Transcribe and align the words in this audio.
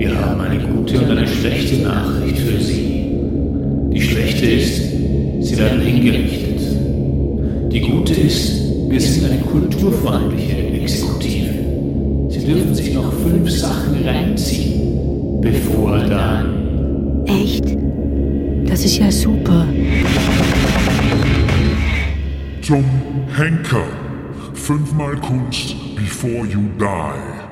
Wir 0.00 0.18
haben 0.18 0.40
eine 0.40 0.58
gute 0.58 0.98
und 0.98 1.10
eine 1.10 1.28
schlechte 1.28 1.82
Nachricht 1.82 2.38
für 2.38 2.58
Sie. 2.58 3.04
Die 3.92 4.00
schlechte 4.00 4.46
ist, 4.46 4.78
Sie 5.42 5.58
werden 5.58 5.82
hingerichtet. 5.82 6.58
Die 7.70 7.80
gute 7.80 8.14
ist, 8.14 8.62
wir 8.88 8.98
sind 8.98 9.30
eine 9.30 9.42
kulturfreundliche 9.42 10.56
Exekutive. 10.56 11.50
Sie 12.30 12.46
dürfen 12.46 12.74
sich 12.74 12.94
noch 12.94 13.12
fünf 13.12 13.50
Sachen 13.50 14.02
reinziehen, 14.02 15.38
bevor 15.42 15.98
dann. 15.98 17.26
Echt? 17.26 17.66
Das 18.64 18.82
ist 18.82 18.96
ja 18.96 19.12
super. 19.12 19.66
Zum 22.62 22.84
Henker. 23.36 23.84
Fünfmal 24.54 25.16
Kunst 25.16 25.76
before 25.94 26.46
you 26.46 26.60
die. 26.78 27.49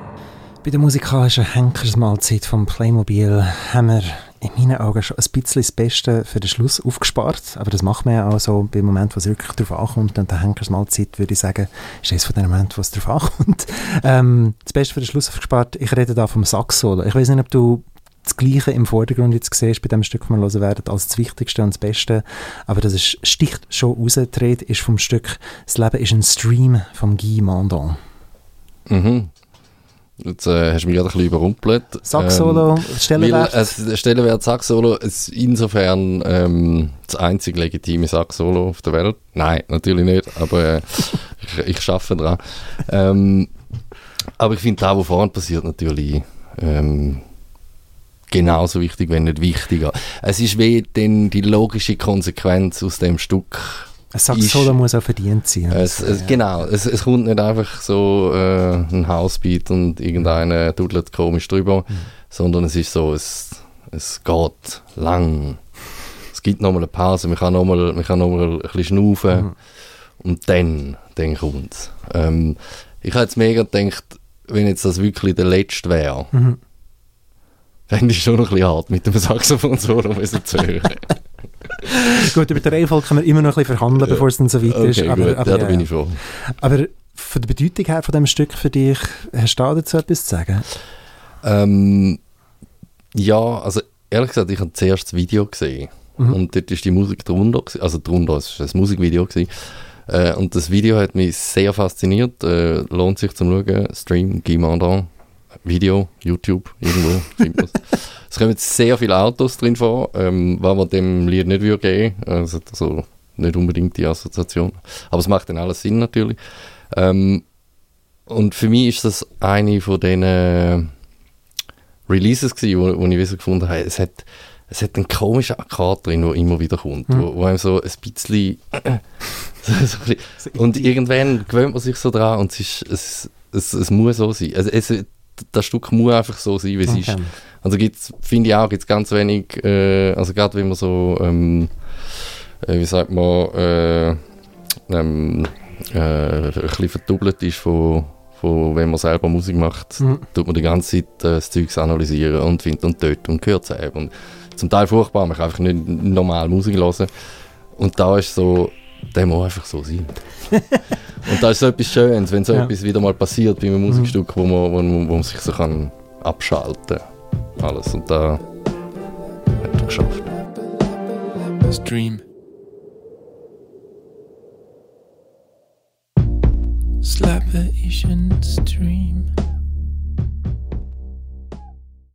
Bei 0.61 0.71
der 0.71 0.79
musikalischen 0.79 1.45
Henkersmahlzeit 1.45 2.43
vom 2.43 2.65
Playmobil 2.65 3.45
haben 3.71 3.87
wir 3.87 4.03
in 4.41 4.49
meinen 4.57 4.77
Augen 4.77 5.01
schon 5.01 5.17
ein 5.17 5.23
bisschen 5.31 5.61
das 5.61 5.71
Beste 5.71 6.25
für 6.25 6.41
den 6.41 6.49
Schluss 6.49 6.81
aufgespart. 6.81 7.55
Aber 7.55 7.71
das 7.71 7.81
macht 7.81 8.05
man 8.05 8.15
ja 8.15 8.27
auch 8.27 8.39
so 8.41 8.67
beim 8.69 8.83
Moment, 8.83 9.15
wo 9.15 9.19
es 9.19 9.25
wirklich 9.25 9.53
darauf 9.53 9.79
ankommt. 9.79 10.19
Und 10.19 10.29
der 10.29 10.41
Henkersmahlzeit, 10.41 11.17
würde 11.17 11.31
ich 11.31 11.39
sagen, 11.39 11.69
ist 12.03 12.11
eines 12.11 12.25
von 12.25 12.35
den 12.35 12.49
Momenten, 12.49 12.75
wo 12.75 12.81
es 12.81 12.91
darauf 12.91 13.23
ankommt. 13.23 13.67
Ähm, 14.03 14.53
das 14.63 14.73
Beste 14.73 14.93
für 14.93 14.99
den 14.99 15.07
Schluss 15.07 15.29
aufgespart. 15.29 15.75
Ich 15.77 15.95
rede 15.95 16.13
da 16.13 16.27
vom 16.27 16.43
Sax-Solo. 16.43 17.03
Ich 17.03 17.15
weiß 17.15 17.29
nicht, 17.29 17.39
ob 17.39 17.49
du 17.49 17.83
das 18.23 18.37
Gleiche 18.37 18.71
im 18.71 18.85
Vordergrund 18.85 19.33
jetzt 19.33 19.53
siehst 19.53 19.81
bei 19.81 19.87
dem 19.87 20.03
Stück, 20.03 20.21
das 20.21 20.29
wir 20.29 20.37
hören 20.37 20.61
werden, 20.61 20.83
als 20.89 21.07
das 21.07 21.17
Wichtigste 21.17 21.63
und 21.63 21.73
das 21.73 21.77
Beste. 21.77 22.23
Aber 22.67 22.81
das 22.81 22.93
ist, 22.93 23.17
sticht 23.23 23.65
schon 23.73 23.93
raus. 23.93 24.15
Die 24.15 24.39
Rede 24.39 24.65
ist 24.65 24.81
vom 24.81 24.97
Stück 24.97 25.39
«Das 25.65 25.77
Leben 25.77 25.97
ist 25.97 26.11
ein 26.11 26.23
Stream» 26.23 26.81
von 26.93 27.17
Guy 27.17 27.41
Mandon. 27.41 27.95
Mhm. 28.89 29.29
Jetzt 30.23 30.47
äh, 30.47 30.73
hast 30.73 30.83
du 30.83 30.87
mich 30.87 30.95
gerade 30.95 31.09
ein 31.09 31.13
bisschen 31.13 31.27
überrumpelt. 31.27 31.83
Sax-Solo, 32.01 32.75
ähm, 32.75 32.83
Stellenwert? 32.99 33.53
Weil, 33.53 33.91
äh, 33.93 33.97
Stellenwert 33.97 34.43
Sax-Solo 34.43 34.95
ist 34.95 35.29
insofern 35.29 36.21
ähm, 36.25 36.89
das 37.07 37.15
einzig 37.15 37.57
legitime 37.57 38.07
Sax-Solo 38.07 38.69
auf 38.69 38.81
der 38.81 38.93
Welt. 38.93 39.15
Nein, 39.33 39.63
natürlich 39.69 40.05
nicht, 40.05 40.25
aber 40.39 40.75
äh, 40.75 40.81
ich, 41.59 41.67
ich 41.67 41.81
schaffe 41.81 42.15
daran. 42.15 42.37
Ähm, 42.89 43.47
aber 44.37 44.55
ich 44.55 44.59
finde, 44.59 44.81
das, 44.81 44.97
was 44.97 45.07
vorne 45.07 45.31
passiert, 45.31 45.63
natürlich 45.63 46.21
ähm, 46.61 47.21
genauso 48.29 48.81
wichtig, 48.81 49.09
wenn 49.09 49.23
nicht 49.23 49.41
wichtiger. 49.41 49.91
Es 50.21 50.39
ist 50.39 50.57
wie 50.57 50.81
denn 50.81 51.29
die 51.29 51.41
logische 51.41 51.95
Konsequenz 51.95 52.83
aus 52.83 52.99
dem 52.99 53.17
Stück 53.17 53.88
ein 54.11 54.19
Saxsolo 54.19 54.73
muss 54.73 54.95
auch 54.95 55.03
verdient 55.03 55.47
sein. 55.47 55.71
Es, 55.71 55.99
es, 55.99 56.25
genau, 56.25 56.65
es, 56.65 56.87
es 56.87 57.03
kommt 57.03 57.25
nicht 57.25 57.39
einfach 57.39 57.79
so 57.81 58.31
äh, 58.33 58.73
ein 58.73 59.07
Housebeat 59.07 59.69
und 59.69 59.99
irgendeiner 59.99 60.73
dudelt 60.73 61.13
komisch 61.13 61.47
drüber, 61.47 61.85
mhm. 61.87 61.95
sondern 62.27 62.63
es 62.63 62.75
ist 62.75 62.91
so, 62.91 63.13
es, 63.13 63.51
es 63.91 64.23
geht 64.23 64.81
lang. 64.95 65.59
Es 66.33 66.41
gibt 66.41 66.59
nochmal 66.59 66.79
eine 66.79 66.87
Pause, 66.87 67.27
man 67.27 67.37
kann 67.37 67.53
nochmal 67.53 67.93
noch, 67.93 67.95
ein 67.95 68.59
bisschen 68.59 68.83
schnaufen 68.83 69.41
mhm. 69.41 69.55
und 70.23 70.49
dann, 70.49 70.97
dann 71.13 71.35
kommt 71.35 71.73
es. 71.73 71.91
Ähm, 72.13 72.57
ich 73.01 73.13
habe 73.13 73.25
jetzt 73.25 73.37
mega 73.37 73.61
gedacht, 73.61 74.05
wenn 74.47 74.65
jetzt 74.65 74.85
das 74.85 74.99
wirklich 74.99 75.35
der 75.35 75.45
letzte 75.45 75.87
wäre, 75.89 76.25
mhm. 76.31 76.57
fände 77.85 78.11
ich 78.11 78.23
schon 78.23 78.37
noch 78.37 78.49
ein 78.49 78.55
bisschen 78.55 78.69
hart, 78.69 78.89
mit 78.89 79.05
dem 79.05 79.13
Saxophon-Solo 79.13 80.15
zu 80.43 80.57
hören. 80.57 80.81
gut, 82.33 82.51
über 82.51 82.59
die 82.59 82.69
Reihenfolge 82.69 83.07
kann 83.07 83.15
man 83.15 83.25
immer 83.25 83.41
noch 83.41 83.57
ein 83.57 83.63
bisschen 83.63 83.77
verhandeln, 83.77 84.09
bevor 84.09 84.27
es 84.27 84.37
dann 84.37 84.49
so 84.49 84.63
weit 84.63 84.75
okay, 84.75 84.89
ist. 84.89 85.01
Aber, 85.03 85.25
gut. 85.25 85.37
aber, 85.37 85.51
ja, 85.51 85.57
da 85.57 85.65
bin 85.65 85.79
ich 85.79 85.89
froh. 85.89 86.07
Aber 86.61 86.85
von 87.15 87.41
der 87.41 87.47
Bedeutung 87.47 87.85
her 87.85 88.03
von 88.03 88.13
dem 88.13 88.25
Stück 88.25 88.53
für 88.53 88.69
dich, 88.69 88.99
hast 89.35 89.55
du 89.55 89.63
dazu 89.63 89.97
etwas 89.97 90.25
zu 90.25 90.29
sagen? 90.35 90.61
Ähm, 91.43 92.19
ja, 93.13 93.59
also 93.59 93.81
ehrlich 94.09 94.29
gesagt, 94.29 94.51
ich 94.51 94.59
habe 94.59 94.73
zuerst 94.73 95.05
das 95.05 95.13
Video 95.13 95.45
gesehen. 95.45 95.89
Mhm. 96.17 96.33
Und 96.33 96.55
dort 96.55 96.69
ist 96.71 96.85
die 96.85 96.91
Musik 96.91 97.23
drunter, 97.25 97.63
also 97.81 97.99
drunter, 98.01 98.37
es 98.37 98.59
war 98.59 98.67
ein 98.67 98.71
Musikvideo. 98.73 99.25
Gewesen. 99.25 99.49
Äh, 100.07 100.33
und 100.33 100.55
das 100.55 100.69
Video 100.69 100.97
hat 100.97 101.15
mich 101.15 101.37
sehr 101.37 101.73
fasziniert. 101.73 102.43
Äh, 102.43 102.81
lohnt 102.89 103.19
sich 103.19 103.33
zum 103.33 103.49
Schauen. 103.51 103.87
Stream 103.93 104.43
Guy 104.43 104.57
Mandon. 104.57 105.07
Video, 105.63 106.09
YouTube, 106.23 106.73
irgendwo 106.79 107.21
findet 107.37 107.69
es. 108.29 108.37
kommen 108.37 108.55
sehr 108.57 108.97
viele 108.97 109.17
Autos 109.17 109.57
drin 109.57 109.75
vor, 109.75 110.11
ähm, 110.13 110.57
was 110.61 110.77
man 110.77 110.89
dem 110.89 111.27
Lied 111.27 111.47
nicht 111.47 111.61
würde 111.61 111.79
geben. 111.79 112.15
Also, 112.25 112.59
also 112.69 113.03
nicht 113.35 113.55
unbedingt 113.55 113.97
die 113.97 114.05
Assoziation. 114.05 114.71
Aber 115.09 115.19
es 115.19 115.27
macht 115.27 115.49
dann 115.49 115.57
alles 115.57 115.81
Sinn 115.81 115.99
natürlich. 115.99 116.37
Ähm, 116.95 117.43
und 118.25 118.53
für 118.53 118.69
mich 118.69 118.89
ist 118.89 119.05
das 119.05 119.27
eine 119.39 119.81
von 119.81 119.99
diesen 119.99 120.91
Releases 122.09 122.55
gewesen, 122.55 122.79
wo, 122.79 122.99
wo 122.99 123.07
ich 123.07 123.29
gefunden 123.29 123.67
habe, 123.67 123.81
es 123.81 123.99
hat, 123.99 124.25
es 124.67 124.81
hat 124.81 124.95
einen 124.95 125.07
komischen 125.07 125.57
Akkord 125.57 126.05
drin, 126.05 126.21
der 126.21 126.35
immer 126.35 126.59
wieder 126.59 126.77
kommt, 126.77 127.09
mhm. 127.09 127.21
wo, 127.21 127.35
wo 127.35 127.45
einem 127.45 127.57
so 127.57 127.81
ein 127.81 127.89
bisschen, 128.01 128.59
und 130.57 130.77
irgendwann 130.77 131.45
gewöhnt 131.47 131.73
man 131.73 131.81
sich 131.81 131.95
so 131.95 132.11
dran 132.11 132.39
und 132.39 132.51
es, 132.51 132.59
ist, 132.59 132.91
es, 132.91 133.29
es, 133.51 133.73
es 133.73 133.91
muss 133.91 134.17
so 134.17 134.31
sein. 134.31 134.55
Also 134.55 134.69
es, 134.69 134.91
das 135.51 135.65
Stück 135.65 135.91
muss 135.91 136.13
einfach 136.13 136.37
so 136.37 136.57
sein, 136.57 136.77
wie 136.77 136.83
es 136.83 136.89
okay. 136.89 136.99
ist. 136.99 137.15
Also 137.61 137.77
gibt's, 137.77 138.13
finde 138.21 138.49
ich 138.49 138.55
auch, 138.55 138.69
gibt 138.69 138.83
es 138.83 138.87
ganz 138.87 139.11
wenig, 139.11 139.63
äh, 139.63 140.13
also 140.13 140.33
gerade 140.33 140.57
wenn 140.57 140.67
man 140.67 140.75
so, 140.75 141.17
ähm, 141.21 141.69
äh, 142.67 142.79
wie 142.79 142.85
sagt 142.85 143.11
man, 143.11 143.49
äh, 143.53 144.15
ähm, 144.89 145.45
äh, 145.93 145.99
ein 145.99 146.51
bisschen 146.51 146.89
verdoppelt 146.89 147.41
ist 147.43 147.57
von, 147.57 148.05
von, 148.39 148.75
wenn 148.75 148.89
man 148.89 148.97
selber 148.97 149.27
Musik 149.27 149.55
macht, 149.55 149.99
mhm. 149.99 150.19
tut 150.33 150.47
man 150.47 150.53
die 150.53 150.61
ganze 150.61 150.97
Zeit 150.97 151.23
äh, 151.23 151.35
das 151.35 151.51
Zeug 151.51 151.77
analysieren 151.77 152.41
und 152.41 152.61
findet 152.61 152.83
und 152.85 153.01
dort 153.03 153.27
und 153.27 153.45
hört 153.45 153.69
es 153.69 153.91
Und 153.93 154.11
zum 154.55 154.69
Teil 154.69 154.87
furchtbar, 154.87 155.25
man 155.25 155.35
kann 155.35 155.45
einfach 155.45 155.59
nicht 155.59 155.87
normal 155.87 156.47
Musik 156.47 156.75
hören. 156.75 157.07
Und 157.77 157.99
da 157.99 158.17
ist 158.17 158.35
so, 158.35 158.71
der 159.15 159.25
muss 159.25 159.45
einfach 159.45 159.65
so 159.65 159.83
sein. 159.83 160.05
und 160.51 161.41
da 161.41 161.51
ist 161.51 161.59
so 161.59 161.67
etwas 161.67 161.87
Schönes, 161.87 162.31
wenn 162.31 162.43
so 162.43 162.53
ja. 162.53 162.63
etwas 162.63 162.83
wieder 162.83 162.99
mal 162.99 163.13
passiert 163.13 163.59
bei 163.59 163.67
einem 163.67 163.85
Musikstück, 163.85 164.35
wo 164.35 164.43
man, 164.43 164.71
wo, 164.71 164.77
wo 165.09 165.13
man 165.13 165.23
sich 165.23 165.39
so 165.39 165.51
kann 165.51 165.91
abschalten 166.23 166.97
kann. 166.97 167.65
Alles. 167.65 167.93
Und 167.93 168.09
da 168.09 168.33
hat 168.33 169.81
er 169.81 169.85
geschafft. 169.85 170.23
Stream. 171.71 172.21
Slappe 177.01 177.69
ich 177.83 178.05
ein 178.05 178.31
Stream. 178.43 179.25